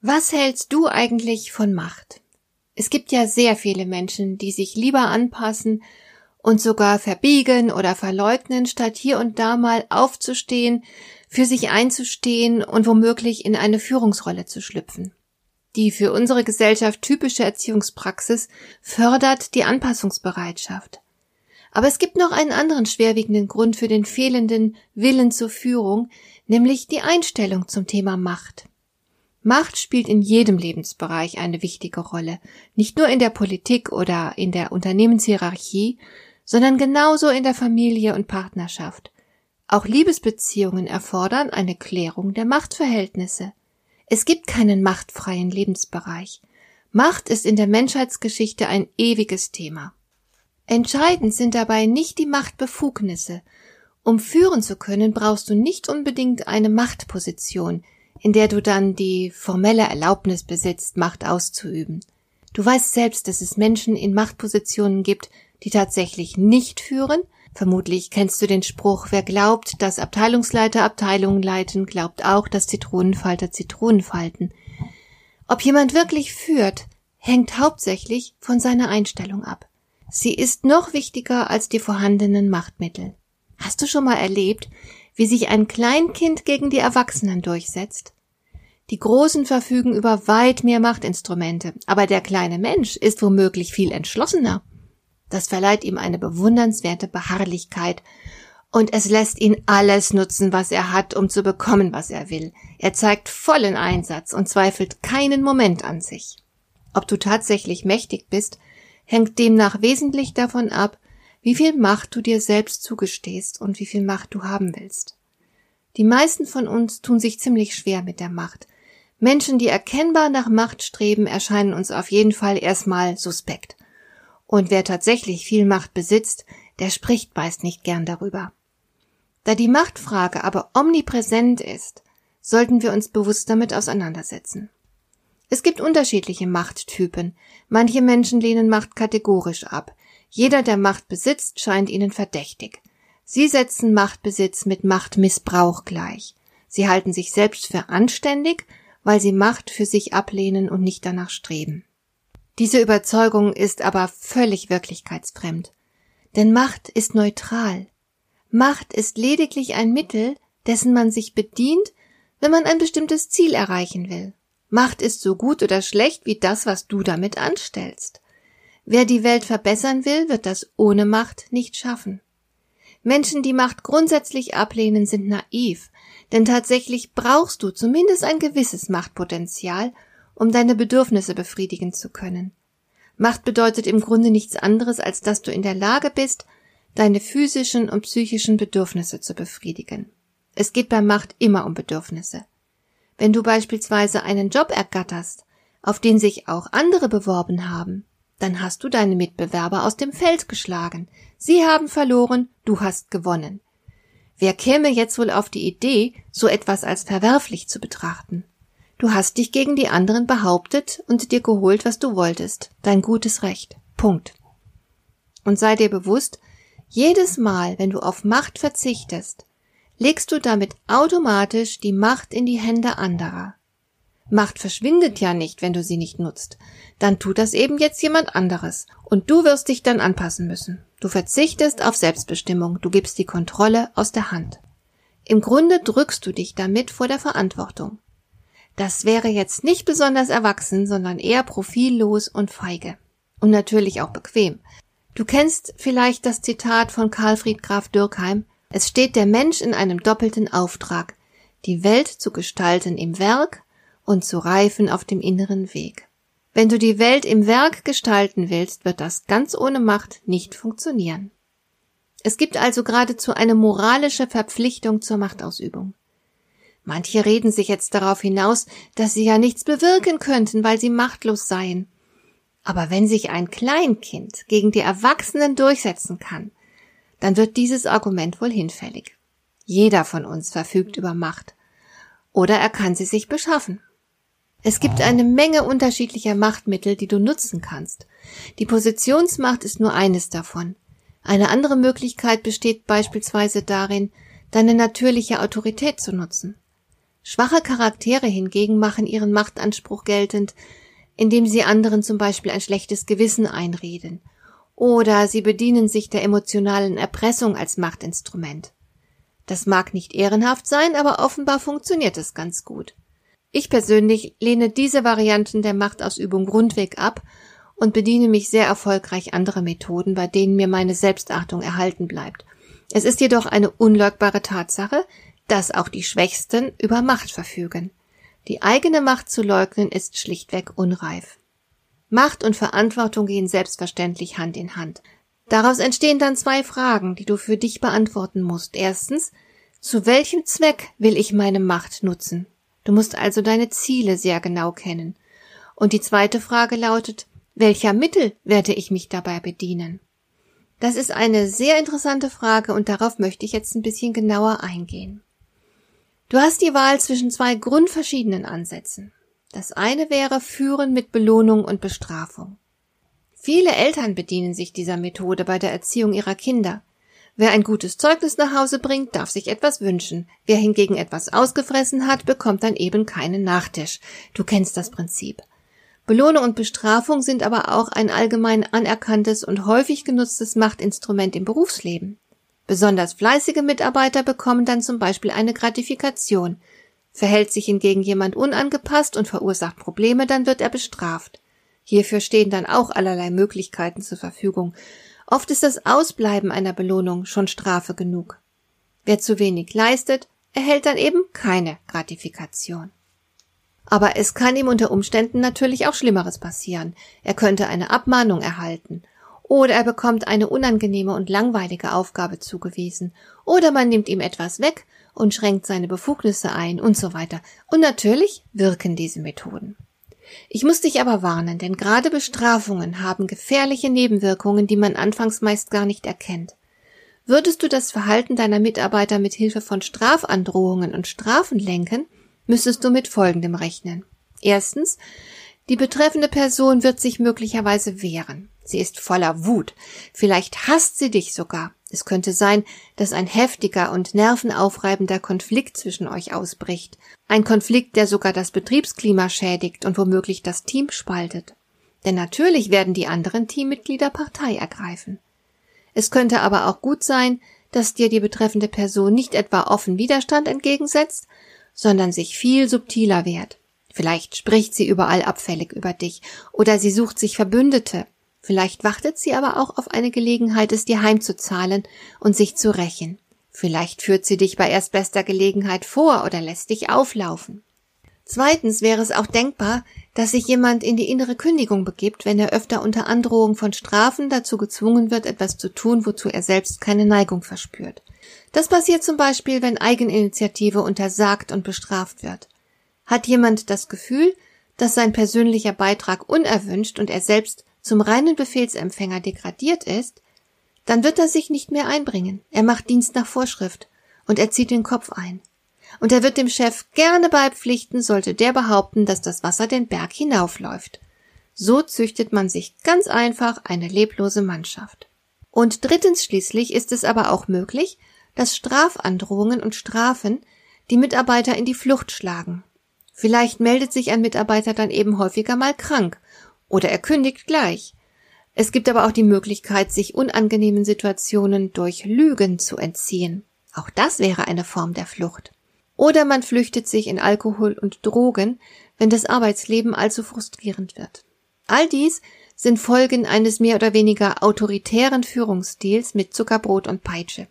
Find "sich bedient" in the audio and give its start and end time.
161.10-161.92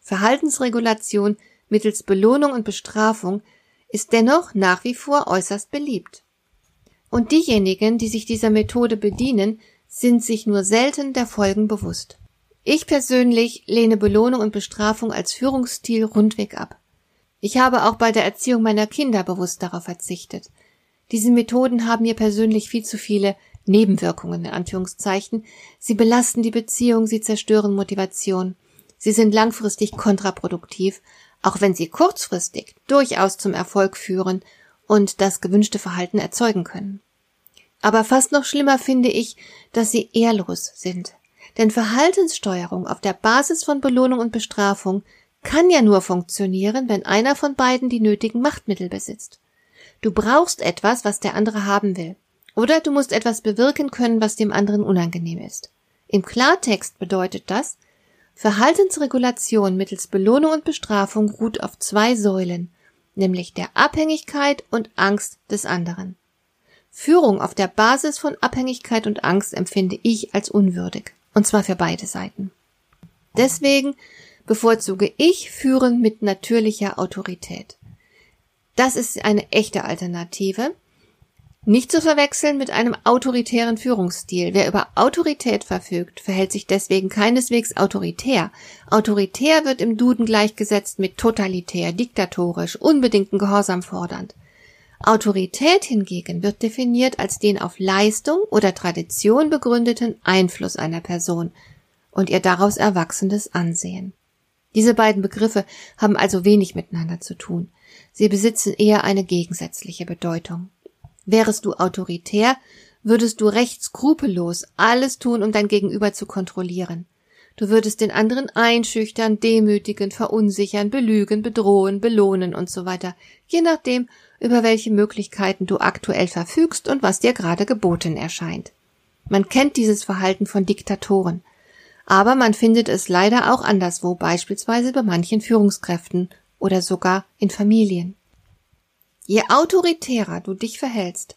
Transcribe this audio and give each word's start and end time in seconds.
Verhaltensregulation 0.00 1.36
mittels 1.68 2.02
Belohnung 2.02 2.52
und 2.52 2.64
Bestrafung 2.64 3.42
ist 3.88 4.12
dennoch 4.12 4.54
nach 4.54 4.84
wie 4.84 4.94
vor 4.94 5.28
äußerst 5.28 5.70
beliebt. 5.70 6.22
Und 7.10 7.32
diejenigen, 7.32 7.98
die 7.98 8.08
sich 8.08 8.24
dieser 8.24 8.50
Methode 8.50 8.96
bedienen, 8.96 9.60
sind 9.88 10.24
sich 10.24 10.46
nur 10.46 10.64
selten 10.64 11.12
der 11.12 11.26
Folgen 11.26 11.66
bewusst. 11.66 12.18
Ich 12.62 12.86
persönlich 12.86 13.64
lehne 13.66 13.96
Belohnung 13.96 14.40
und 14.40 14.52
Bestrafung 14.52 15.12
als 15.12 15.32
Führungsstil 15.32 16.04
rundweg 16.04 16.56
ab. 16.56 16.76
Ich 17.40 17.58
habe 17.58 17.84
auch 17.84 17.96
bei 17.96 18.12
der 18.12 18.24
Erziehung 18.24 18.62
meiner 18.62 18.86
Kinder 18.86 19.24
bewusst 19.24 19.62
darauf 19.62 19.84
verzichtet. 19.84 20.50
Diese 21.10 21.32
Methoden 21.32 21.88
haben 21.88 22.02
mir 22.02 22.14
persönlich 22.14 22.68
viel 22.68 22.84
zu 22.84 22.98
viele 22.98 23.34
Nebenwirkungen 23.64 24.44
in 24.44 24.50
Anführungszeichen. 24.50 25.44
Sie 25.78 25.94
belasten 25.94 26.42
die 26.42 26.50
Beziehung, 26.50 27.06
sie 27.06 27.20
zerstören 27.20 27.74
Motivation. 27.74 28.56
Sie 28.98 29.12
sind 29.12 29.34
langfristig 29.34 29.92
kontraproduktiv, 29.92 31.00
auch 31.42 31.60
wenn 31.60 31.74
sie 31.74 31.88
kurzfristig 31.88 32.76
durchaus 32.86 33.38
zum 33.38 33.54
Erfolg 33.54 33.96
führen 33.96 34.42
und 34.90 35.20
das 35.20 35.40
gewünschte 35.40 35.78
Verhalten 35.78 36.18
erzeugen 36.18 36.64
können. 36.64 37.00
Aber 37.80 38.02
fast 38.02 38.32
noch 38.32 38.44
schlimmer 38.44 38.76
finde 38.76 39.08
ich, 39.08 39.36
dass 39.72 39.92
sie 39.92 40.10
ehrlos 40.12 40.72
sind. 40.74 41.14
Denn 41.58 41.70
Verhaltenssteuerung 41.70 42.88
auf 42.88 43.00
der 43.00 43.12
Basis 43.12 43.62
von 43.62 43.80
Belohnung 43.80 44.18
und 44.18 44.32
Bestrafung 44.32 45.04
kann 45.44 45.70
ja 45.70 45.80
nur 45.80 46.00
funktionieren, 46.00 46.88
wenn 46.88 47.06
einer 47.06 47.36
von 47.36 47.54
beiden 47.54 47.88
die 47.88 48.00
nötigen 48.00 48.40
Machtmittel 48.40 48.88
besitzt. 48.88 49.38
Du 50.00 50.10
brauchst 50.10 50.60
etwas, 50.60 51.04
was 51.04 51.20
der 51.20 51.34
andere 51.34 51.66
haben 51.66 51.96
will. 51.96 52.16
Oder 52.56 52.80
du 52.80 52.90
musst 52.90 53.12
etwas 53.12 53.42
bewirken 53.42 53.92
können, 53.92 54.20
was 54.20 54.34
dem 54.34 54.52
anderen 54.52 54.82
unangenehm 54.82 55.38
ist. 55.38 55.70
Im 56.08 56.22
Klartext 56.22 56.98
bedeutet 56.98 57.44
das, 57.46 57.76
Verhaltensregulation 58.34 59.76
mittels 59.76 60.08
Belohnung 60.08 60.50
und 60.50 60.64
Bestrafung 60.64 61.30
ruht 61.30 61.62
auf 61.62 61.78
zwei 61.78 62.16
Säulen, 62.16 62.72
nämlich 63.14 63.54
der 63.54 63.68
Abhängigkeit 63.74 64.64
und 64.70 64.90
Angst 64.96 65.38
des 65.50 65.66
anderen. 65.66 66.16
Führung 66.90 67.40
auf 67.40 67.54
der 67.54 67.68
Basis 67.68 68.18
von 68.18 68.36
Abhängigkeit 68.40 69.06
und 69.06 69.24
Angst 69.24 69.54
empfinde 69.54 69.98
ich 70.02 70.34
als 70.34 70.50
unwürdig, 70.50 71.12
und 71.34 71.46
zwar 71.46 71.62
für 71.62 71.76
beide 71.76 72.06
Seiten. 72.06 72.50
Deswegen 73.36 73.94
bevorzuge 74.46 75.12
ich 75.16 75.50
Führen 75.50 76.00
mit 76.00 76.22
natürlicher 76.22 76.98
Autorität. 76.98 77.76
Das 78.74 78.96
ist 78.96 79.24
eine 79.24 79.50
echte 79.52 79.84
Alternative. 79.84 80.74
Nicht 81.66 81.92
zu 81.92 82.00
verwechseln 82.00 82.56
mit 82.56 82.70
einem 82.70 82.96
autoritären 83.04 83.76
Führungsstil. 83.76 84.54
Wer 84.54 84.66
über 84.66 84.88
Autorität 84.94 85.62
verfügt, 85.62 86.20
verhält 86.20 86.52
sich 86.52 86.66
deswegen 86.66 87.10
keineswegs 87.10 87.76
autoritär. 87.76 88.50
Autoritär 88.88 89.66
wird 89.66 89.82
im 89.82 89.98
Duden 89.98 90.24
gleichgesetzt 90.24 90.98
mit 90.98 91.18
totalitär, 91.18 91.92
diktatorisch, 91.92 92.76
unbedingten 92.76 93.38
Gehorsam 93.38 93.82
fordernd. 93.82 94.34
Autorität 95.00 95.84
hingegen 95.84 96.42
wird 96.42 96.62
definiert 96.62 97.18
als 97.18 97.38
den 97.38 97.60
auf 97.60 97.78
Leistung 97.78 98.38
oder 98.50 98.74
Tradition 98.74 99.50
begründeten 99.50 100.16
Einfluss 100.24 100.76
einer 100.76 101.00
Person 101.00 101.52
und 102.10 102.30
ihr 102.30 102.40
daraus 102.40 102.78
erwachsendes 102.78 103.54
Ansehen. 103.54 104.14
Diese 104.74 104.94
beiden 104.94 105.20
Begriffe 105.20 105.66
haben 105.98 106.16
also 106.16 106.44
wenig 106.46 106.74
miteinander 106.74 107.20
zu 107.20 107.34
tun. 107.34 107.68
Sie 108.12 108.28
besitzen 108.30 108.72
eher 108.72 109.04
eine 109.04 109.24
gegensätzliche 109.24 110.06
Bedeutung. 110.06 110.70
Wärest 111.26 111.64
du 111.64 111.72
autoritär, 111.74 112.56
würdest 113.02 113.40
du 113.40 113.46
recht 113.46 113.82
skrupellos 113.82 114.64
alles 114.76 115.18
tun, 115.18 115.42
um 115.42 115.52
dein 115.52 115.68
Gegenüber 115.68 116.12
zu 116.12 116.26
kontrollieren. 116.26 117.06
Du 117.56 117.68
würdest 117.68 118.00
den 118.00 118.10
anderen 118.10 118.48
einschüchtern, 118.50 119.38
demütigen, 119.38 120.10
verunsichern, 120.10 120.90
belügen, 120.90 121.42
bedrohen, 121.42 122.00
belohnen 122.00 122.54
und 122.54 122.70
so 122.70 122.86
weiter, 122.86 123.14
je 123.46 123.60
nachdem, 123.60 124.08
über 124.40 124.62
welche 124.62 124.90
Möglichkeiten 124.90 125.66
du 125.66 125.78
aktuell 125.78 126.26
verfügst 126.26 126.88
und 126.88 127.02
was 127.02 127.20
dir 127.20 127.34
gerade 127.34 127.66
geboten 127.66 128.16
erscheint. 128.16 128.72
Man 129.28 129.48
kennt 129.48 129.76
dieses 129.76 130.04
Verhalten 130.04 130.46
von 130.46 130.64
Diktatoren. 130.66 131.42
Aber 132.06 132.34
man 132.34 132.54
findet 132.54 132.88
es 132.88 133.08
leider 133.08 133.54
auch 133.54 133.62
anderswo, 133.62 134.14
beispielsweise 134.14 134.92
bei 134.92 135.02
manchen 135.02 135.40
Führungskräften 135.40 136.30
oder 136.58 136.82
sogar 136.82 137.24
in 137.38 137.50
Familien. 137.50 138.16
Je 139.32 139.44
autoritärer 139.48 140.40
du 140.40 140.54
dich 140.54 140.80
verhältst, 140.80 141.36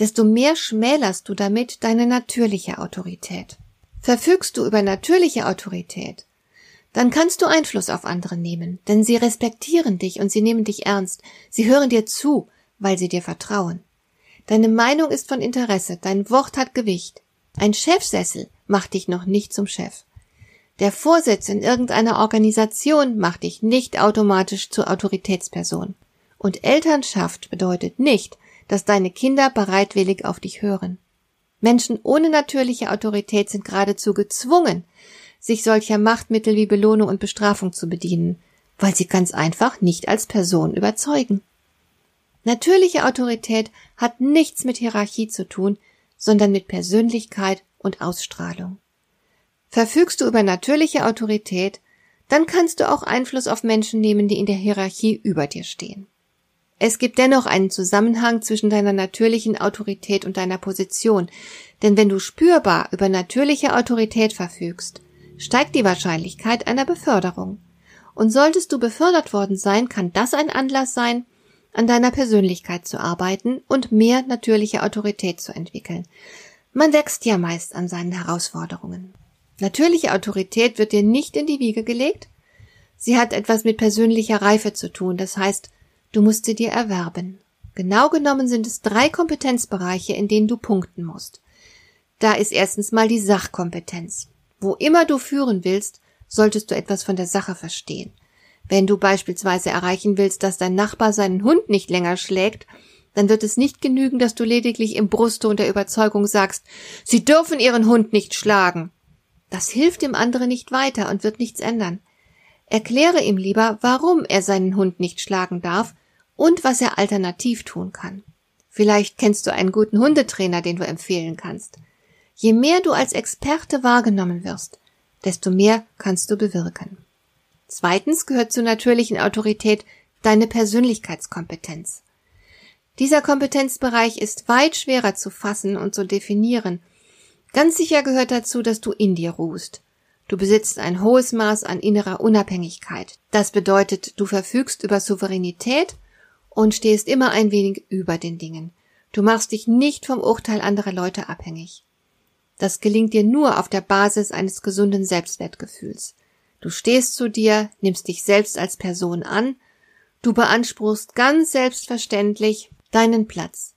desto 0.00 0.24
mehr 0.24 0.56
schmälerst 0.56 1.28
du 1.28 1.34
damit 1.34 1.84
deine 1.84 2.08
natürliche 2.08 2.78
Autorität. 2.78 3.56
Verfügst 4.00 4.56
du 4.56 4.66
über 4.66 4.82
natürliche 4.82 5.46
Autorität, 5.46 6.26
dann 6.92 7.10
kannst 7.10 7.40
du 7.40 7.46
Einfluss 7.46 7.88
auf 7.88 8.04
andere 8.04 8.36
nehmen, 8.36 8.80
denn 8.88 9.04
sie 9.04 9.14
respektieren 9.14 9.96
dich 9.96 10.18
und 10.18 10.32
sie 10.32 10.42
nehmen 10.42 10.64
dich 10.64 10.86
ernst. 10.86 11.22
Sie 11.50 11.70
hören 11.70 11.88
dir 11.88 12.04
zu, 12.04 12.48
weil 12.80 12.98
sie 12.98 13.08
dir 13.08 13.22
vertrauen. 13.22 13.78
Deine 14.46 14.66
Meinung 14.66 15.12
ist 15.12 15.28
von 15.28 15.40
Interesse, 15.40 15.98
dein 16.02 16.28
Wort 16.30 16.56
hat 16.56 16.74
Gewicht. 16.74 17.22
Ein 17.56 17.74
Chefsessel 17.74 18.48
macht 18.66 18.94
dich 18.94 19.06
noch 19.06 19.24
nicht 19.24 19.52
zum 19.52 19.68
Chef. 19.68 20.02
Der 20.80 20.90
Vorsitz 20.90 21.48
in 21.48 21.62
irgendeiner 21.62 22.18
Organisation 22.18 23.18
macht 23.18 23.44
dich 23.44 23.62
nicht 23.62 24.00
automatisch 24.00 24.70
zur 24.70 24.90
Autoritätsperson. 24.90 25.94
Und 26.40 26.64
Elternschaft 26.64 27.50
bedeutet 27.50 27.98
nicht, 27.98 28.38
dass 28.66 28.86
deine 28.86 29.10
Kinder 29.10 29.50
bereitwillig 29.50 30.24
auf 30.24 30.40
dich 30.40 30.62
hören. 30.62 30.96
Menschen 31.60 32.00
ohne 32.02 32.30
natürliche 32.30 32.90
Autorität 32.90 33.50
sind 33.50 33.62
geradezu 33.62 34.14
gezwungen, 34.14 34.84
sich 35.38 35.62
solcher 35.62 35.98
Machtmittel 35.98 36.56
wie 36.56 36.64
Belohnung 36.64 37.10
und 37.10 37.20
Bestrafung 37.20 37.74
zu 37.74 37.90
bedienen, 37.90 38.38
weil 38.78 38.94
sie 38.94 39.06
ganz 39.06 39.32
einfach 39.32 39.82
nicht 39.82 40.08
als 40.08 40.24
Person 40.24 40.72
überzeugen. 40.72 41.42
Natürliche 42.44 43.04
Autorität 43.04 43.70
hat 43.98 44.22
nichts 44.22 44.64
mit 44.64 44.78
Hierarchie 44.78 45.28
zu 45.28 45.46
tun, 45.46 45.76
sondern 46.16 46.52
mit 46.52 46.68
Persönlichkeit 46.68 47.64
und 47.76 48.00
Ausstrahlung. 48.00 48.78
Verfügst 49.68 50.22
du 50.22 50.26
über 50.26 50.42
natürliche 50.42 51.04
Autorität, 51.04 51.82
dann 52.28 52.46
kannst 52.46 52.80
du 52.80 52.90
auch 52.90 53.02
Einfluss 53.02 53.46
auf 53.46 53.62
Menschen 53.62 54.00
nehmen, 54.00 54.26
die 54.26 54.38
in 54.38 54.46
der 54.46 54.56
Hierarchie 54.56 55.20
über 55.22 55.46
dir 55.46 55.64
stehen. 55.64 56.06
Es 56.82 56.98
gibt 56.98 57.18
dennoch 57.18 57.44
einen 57.44 57.70
Zusammenhang 57.70 58.40
zwischen 58.40 58.70
deiner 58.70 58.94
natürlichen 58.94 59.60
Autorität 59.60 60.24
und 60.24 60.38
deiner 60.38 60.56
Position, 60.56 61.30
denn 61.82 61.98
wenn 61.98 62.08
du 62.08 62.18
spürbar 62.18 62.88
über 62.90 63.10
natürliche 63.10 63.76
Autorität 63.76 64.32
verfügst, 64.32 65.02
steigt 65.36 65.74
die 65.74 65.84
Wahrscheinlichkeit 65.84 66.66
einer 66.66 66.86
Beförderung. 66.86 67.58
Und 68.14 68.30
solltest 68.30 68.72
du 68.72 68.78
befördert 68.78 69.34
worden 69.34 69.58
sein, 69.58 69.90
kann 69.90 70.14
das 70.14 70.32
ein 70.32 70.48
Anlass 70.48 70.94
sein, 70.94 71.26
an 71.74 71.86
deiner 71.86 72.10
Persönlichkeit 72.10 72.88
zu 72.88 72.98
arbeiten 72.98 73.60
und 73.68 73.92
mehr 73.92 74.22
natürliche 74.22 74.82
Autorität 74.82 75.42
zu 75.42 75.54
entwickeln. 75.54 76.06
Man 76.72 76.94
wächst 76.94 77.26
ja 77.26 77.36
meist 77.36 77.74
an 77.74 77.88
seinen 77.88 78.12
Herausforderungen. 78.12 79.12
Natürliche 79.60 80.14
Autorität 80.14 80.78
wird 80.78 80.92
dir 80.92 81.02
nicht 81.02 81.36
in 81.36 81.46
die 81.46 81.60
Wiege 81.60 81.84
gelegt. 81.84 82.28
Sie 82.96 83.18
hat 83.18 83.34
etwas 83.34 83.64
mit 83.64 83.76
persönlicher 83.76 84.40
Reife 84.40 84.72
zu 84.72 84.90
tun, 84.90 85.18
das 85.18 85.36
heißt, 85.36 85.68
du 86.12 86.22
musst 86.22 86.44
sie 86.44 86.54
dir 86.54 86.70
erwerben. 86.70 87.38
Genau 87.74 88.08
genommen 88.08 88.48
sind 88.48 88.66
es 88.66 88.80
drei 88.80 89.08
Kompetenzbereiche, 89.08 90.12
in 90.12 90.28
denen 90.28 90.48
du 90.48 90.56
punkten 90.56 91.04
musst. 91.04 91.40
Da 92.18 92.32
ist 92.34 92.52
erstens 92.52 92.92
mal 92.92 93.08
die 93.08 93.20
Sachkompetenz. 93.20 94.28
Wo 94.60 94.74
immer 94.74 95.04
du 95.06 95.18
führen 95.18 95.64
willst, 95.64 96.00
solltest 96.28 96.70
du 96.70 96.76
etwas 96.76 97.02
von 97.02 97.16
der 97.16 97.26
Sache 97.26 97.54
verstehen. 97.54 98.12
Wenn 98.68 98.86
du 98.86 98.98
beispielsweise 98.98 99.70
erreichen 99.70 100.18
willst, 100.18 100.42
dass 100.42 100.58
dein 100.58 100.74
Nachbar 100.74 101.12
seinen 101.12 101.42
Hund 101.42 101.68
nicht 101.68 101.90
länger 101.90 102.16
schlägt, 102.16 102.66
dann 103.14 103.28
wird 103.28 103.42
es 103.42 103.56
nicht 103.56 103.80
genügen, 103.80 104.18
dass 104.18 104.34
du 104.34 104.44
lediglich 104.44 104.94
im 104.94 105.08
Brustton 105.08 105.56
der 105.56 105.68
Überzeugung 105.68 106.26
sagst, 106.26 106.64
Sie 107.04 107.24
dürfen 107.24 107.58
Ihren 107.58 107.86
Hund 107.86 108.12
nicht 108.12 108.34
schlagen. 108.34 108.92
Das 109.48 109.68
hilft 109.68 110.02
dem 110.02 110.14
anderen 110.14 110.48
nicht 110.48 110.70
weiter 110.70 111.10
und 111.10 111.24
wird 111.24 111.40
nichts 111.40 111.58
ändern. 111.58 112.00
Erkläre 112.66 113.20
ihm 113.22 113.36
lieber, 113.36 113.78
warum 113.80 114.24
er 114.24 114.42
seinen 114.42 114.76
Hund 114.76 115.00
nicht 115.00 115.20
schlagen 115.20 115.60
darf 115.60 115.94
und 116.40 116.64
was 116.64 116.80
er 116.80 116.96
alternativ 116.96 117.64
tun 117.64 117.92
kann. 117.92 118.22
Vielleicht 118.70 119.18
kennst 119.18 119.46
du 119.46 119.52
einen 119.52 119.72
guten 119.72 119.98
Hundetrainer, 119.98 120.62
den 120.62 120.76
du 120.76 120.86
empfehlen 120.86 121.36
kannst. 121.36 121.76
Je 122.34 122.54
mehr 122.54 122.80
du 122.80 122.92
als 122.92 123.12
Experte 123.12 123.82
wahrgenommen 123.82 124.42
wirst, 124.42 124.78
desto 125.26 125.50
mehr 125.50 125.84
kannst 125.98 126.30
du 126.30 126.38
bewirken. 126.38 126.96
Zweitens 127.68 128.24
gehört 128.24 128.52
zur 128.52 128.62
natürlichen 128.62 129.18
Autorität 129.18 129.84
deine 130.22 130.46
Persönlichkeitskompetenz. 130.46 132.00
Dieser 132.98 133.20
Kompetenzbereich 133.20 134.16
ist 134.16 134.48
weit 134.48 134.76
schwerer 134.76 135.14
zu 135.14 135.28
fassen 135.28 135.76
und 135.76 135.94
zu 135.94 136.06
definieren. 136.06 136.80
Ganz 137.52 137.76
sicher 137.76 138.02
gehört 138.02 138.30
dazu, 138.30 138.62
dass 138.62 138.80
du 138.80 138.92
in 138.92 139.14
dir 139.14 139.32
ruhst. 139.32 139.82
Du 140.26 140.38
besitzt 140.38 140.78
ein 140.78 141.02
hohes 141.02 141.32
Maß 141.32 141.64
an 141.64 141.80
innerer 141.80 142.20
Unabhängigkeit. 142.20 143.18
Das 143.30 143.50
bedeutet, 143.50 144.18
du 144.18 144.24
verfügst 144.24 144.84
über 144.84 145.00
Souveränität 145.00 145.96
und 146.60 146.74
stehst 146.74 147.08
immer 147.08 147.30
ein 147.30 147.50
wenig 147.50 147.84
über 147.88 148.18
den 148.18 148.38
Dingen. 148.38 148.72
Du 149.12 149.22
machst 149.22 149.52
dich 149.52 149.66
nicht 149.66 150.06
vom 150.06 150.20
Urteil 150.20 150.60
anderer 150.60 150.92
Leute 150.92 151.28
abhängig. 151.28 151.84
Das 152.58 152.80
gelingt 152.80 153.14
dir 153.14 153.24
nur 153.24 153.58
auf 153.58 153.68
der 153.68 153.80
Basis 153.80 154.30
eines 154.30 154.62
gesunden 154.62 155.04
Selbstwertgefühls. 155.04 156.14
Du 156.60 156.68
stehst 156.68 157.14
zu 157.14 157.28
dir, 157.28 157.70
nimmst 157.80 158.06
dich 158.08 158.22
selbst 158.22 158.58
als 158.58 158.76
Person 158.76 159.22
an, 159.22 159.56
du 160.20 160.34
beanspruchst 160.34 161.14
ganz 161.14 161.52
selbstverständlich 161.52 162.70
deinen 162.90 163.26
Platz. 163.26 163.74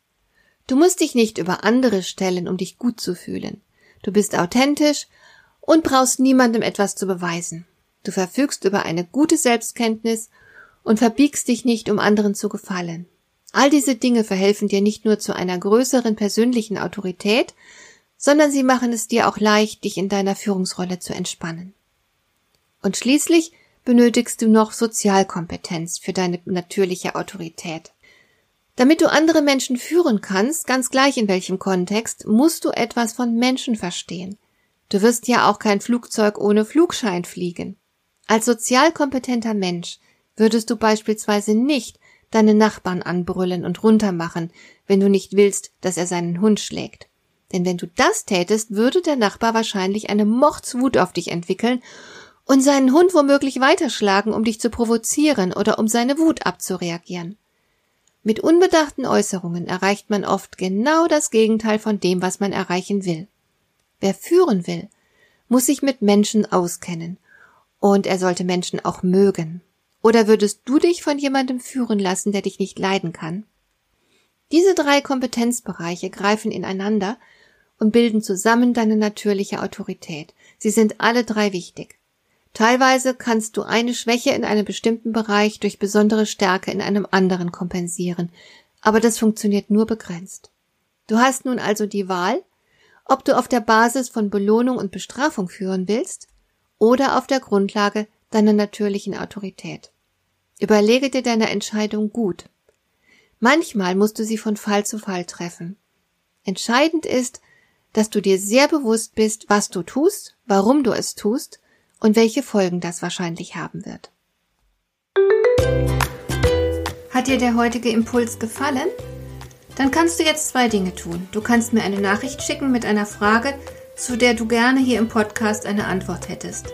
Du 0.68 0.76
musst 0.76 1.00
dich 1.00 1.16
nicht 1.16 1.38
über 1.38 1.64
andere 1.64 2.04
stellen, 2.04 2.48
um 2.48 2.58
dich 2.58 2.78
gut 2.78 3.00
zu 3.00 3.16
fühlen. 3.16 3.62
Du 4.02 4.12
bist 4.12 4.38
authentisch 4.38 5.08
und 5.62 5.84
brauchst 5.84 6.20
niemandem 6.20 6.62
etwas 6.62 6.96
zu 6.96 7.08
beweisen. 7.08 7.66
Du 8.04 8.12
verfügst 8.12 8.66
über 8.66 8.84
eine 8.84 9.06
gute 9.06 9.38
Selbstkenntnis 9.38 10.30
und 10.84 11.00
verbiegst 11.00 11.48
dich 11.48 11.66
nicht, 11.66 11.90
um 11.90 12.00
anderen 12.00 12.36
zu 12.36 12.50
gefallen. 12.50 13.08
All 13.52 13.70
diese 13.70 13.96
Dinge 13.96 14.24
verhelfen 14.24 14.68
dir 14.68 14.82
nicht 14.82 15.06
nur 15.06 15.20
zu 15.20 15.36
einer 15.36 15.58
größeren 15.58 16.16
persönlichen 16.16 16.78
Autorität, 16.78 17.54
sondern 18.18 18.52
sie 18.52 18.64
machen 18.64 18.92
es 18.94 19.08
dir 19.08 19.28
auch 19.28 19.38
leicht, 19.38 19.84
dich 19.84 19.98
in 19.98 20.10
deiner 20.10 20.36
Führungsrolle 20.36 21.00
zu 21.00 21.14
entspannen. 21.14 21.74
Und 22.82 22.98
schließlich 22.98 23.52
benötigst 23.86 24.42
du 24.42 24.48
noch 24.48 24.72
Sozialkompetenz 24.72 26.00
für 26.00 26.14
deine 26.14 26.40
natürliche 26.46 27.16
Autorität. 27.16 27.92
Damit 28.76 29.02
du 29.02 29.12
andere 29.12 29.42
Menschen 29.42 29.78
führen 29.78 30.22
kannst, 30.22 30.66
ganz 30.66 30.90
gleich 30.90 31.18
in 31.18 31.28
welchem 31.28 31.60
Kontext, 31.60 32.26
musst 32.26 32.66
du 32.66 32.72
etwas 32.72 33.14
von 33.14 33.36
Menschen 33.36 33.76
verstehen. 33.76 34.38
Du 34.90 35.02
wirst 35.02 35.28
ja 35.28 35.50
auch 35.50 35.60
kein 35.60 35.80
Flugzeug 35.80 36.38
ohne 36.38 36.66
Flugschein 36.66 37.26
fliegen. 37.26 37.78
Als 38.26 38.46
sozial 38.46 38.92
kompetenter 38.92 39.54
Mensch 39.54 40.00
würdest 40.36 40.70
du 40.70 40.76
beispielsweise 40.76 41.56
nicht 41.56 42.00
deine 42.32 42.54
Nachbarn 42.54 43.02
anbrüllen 43.02 43.66
und 43.66 43.84
runtermachen, 43.84 44.52
wenn 44.88 45.00
du 45.00 45.10
nicht 45.10 45.34
willst, 45.34 45.72
dass 45.82 45.98
er 45.98 46.08
seinen 46.08 46.42
Hund 46.42 46.60
schlägt. 46.60 47.08
Denn 47.52 47.66
wenn 47.66 47.78
du 47.78 47.88
das 47.88 48.26
tätest, 48.26 48.72
würde 48.72 49.02
der 49.02 49.16
Nachbar 49.16 49.54
wahrscheinlich 49.54 50.10
eine 50.10 50.26
Mordswut 50.26 50.98
auf 50.98 51.14
dich 51.14 51.30
entwickeln 51.30 51.82
und 52.46 52.62
seinen 52.62 52.92
Hund 52.92 53.14
womöglich 53.14 53.60
weiterschlagen, 53.60 54.34
um 54.34 54.44
dich 54.44 54.60
zu 54.60 54.70
provozieren 54.70 55.54
oder 55.54 55.78
um 55.78 55.88
seine 55.88 56.18
Wut 56.18 56.46
abzureagieren. 56.46 57.38
Mit 58.24 58.40
unbedachten 58.40 59.06
Äußerungen 59.06 59.68
erreicht 59.68 60.10
man 60.10 60.26
oft 60.26 60.58
genau 60.58 61.08
das 61.08 61.30
Gegenteil 61.30 61.78
von 61.78 62.00
dem, 62.00 62.22
was 62.22 62.40
man 62.40 62.54
erreichen 62.54 63.06
will. 63.06 63.28
Wer 64.00 64.14
führen 64.14 64.66
will, 64.66 64.90
muss 65.50 65.66
sich 65.66 65.82
mit 65.82 66.02
Menschen 66.02 66.52
auskennen. 66.52 67.18
Und 67.80 68.08
er 68.08 68.18
sollte 68.18 68.46
Menschen 68.46 68.84
auch 68.84 69.04
mögen. 69.04 69.62
Oder 70.04 70.28
würdest 70.28 70.62
du 70.66 70.80
dich 70.80 71.02
von 71.02 71.18
jemandem 71.18 71.62
führen 71.62 71.98
lassen, 71.98 72.34
der 72.34 72.42
dich 72.42 72.60
nicht 72.60 72.78
leiden 72.78 73.14
kann? 73.14 73.46
Diese 74.52 74.76
drei 74.76 75.00
Kompetenzbereiche 75.00 76.10
greifen 76.10 76.52
ineinander 76.52 77.18
und 77.80 77.92
bilden 77.92 78.22
zusammen 78.22 78.74
deine 78.74 78.98
natürliche 78.98 79.64
Autorität. 79.64 80.34
Sie 80.60 80.72
sind 80.72 81.00
alle 81.00 81.24
drei 81.24 81.54
wichtig. 81.54 81.98
Teilweise 82.54 83.16
kannst 83.16 83.56
du 83.56 83.64
eine 83.64 83.94
Schwäche 83.94 84.32
in 84.32 84.44
einem 84.44 84.66
bestimmten 84.66 85.14
Bereich 85.14 85.62
durch 85.62 85.80
besondere 85.80 86.26
Stärke 86.26 86.70
in 86.70 86.82
einem 86.82 87.08
anderen 87.10 87.54
kompensieren, 87.54 88.30
aber 88.82 89.00
das 89.00 89.18
funktioniert 89.18 89.72
nur 89.72 89.86
begrenzt. 89.86 90.52
Du 91.08 91.18
hast 91.18 91.46
nun 91.46 91.60
also 91.60 91.86
die 91.88 92.10
Wahl, 92.10 92.44
ob 93.06 93.24
du 93.24 93.38
auf 93.38 93.48
der 93.48 93.62
Basis 93.62 94.10
von 94.10 94.30
Belohnung 94.30 94.78
und 94.78 94.92
Bestrafung 94.92 95.48
führen 95.48 95.88
willst 95.88 96.28
oder 96.78 97.18
auf 97.18 97.26
der 97.26 97.40
Grundlage 97.40 98.08
deiner 98.30 98.54
natürlichen 98.54 99.18
Autorität. 99.18 99.93
Überlege 100.60 101.10
dir 101.10 101.22
deine 101.22 101.50
Entscheidung 101.50 102.12
gut. 102.12 102.46
Manchmal 103.40 103.96
musst 103.96 104.20
du 104.20 104.24
sie 104.24 104.38
von 104.38 104.56
Fall 104.56 104.86
zu 104.86 105.00
Fall 105.00 105.26
treffen. 105.26 105.78
Entscheidend 106.46 107.06
ist, 107.06 107.42
dass 107.94 108.10
du 108.10 108.22
dir 108.22 108.40
sehr 108.40 108.68
bewusst 108.68 109.16
bist, 109.16 109.46
was 109.50 109.70
du 109.70 109.84
tust, 109.84 110.36
warum 110.46 110.84
du 110.84 110.92
es 110.92 111.16
tust 111.16 111.60
und 112.00 112.16
welche 112.16 112.44
Folgen 112.44 112.80
das 112.80 113.02
wahrscheinlich 113.02 113.56
haben 113.56 113.86
wird. 113.86 114.12
Hat 117.12 117.28
dir 117.28 117.38
der 117.38 117.56
heutige 117.56 117.90
Impuls 117.90 118.40
gefallen? 118.40 118.90
Dann 119.76 119.92
kannst 119.92 120.20
du 120.20 120.24
jetzt 120.24 120.50
zwei 120.50 120.68
Dinge 120.68 120.94
tun. 120.96 121.28
Du 121.32 121.42
kannst 121.42 121.74
mir 121.74 121.84
eine 121.84 122.02
Nachricht 122.02 122.42
schicken 122.42 122.72
mit 122.72 122.86
einer 122.86 123.06
Frage, 123.06 123.58
zu 123.96 124.18
der 124.18 124.34
du 124.34 124.48
gerne 124.48 124.80
hier 124.80 125.00
im 125.00 125.08
Podcast 125.08 125.66
eine 125.66 125.86
Antwort 125.86 126.30
hättest. 126.30 126.74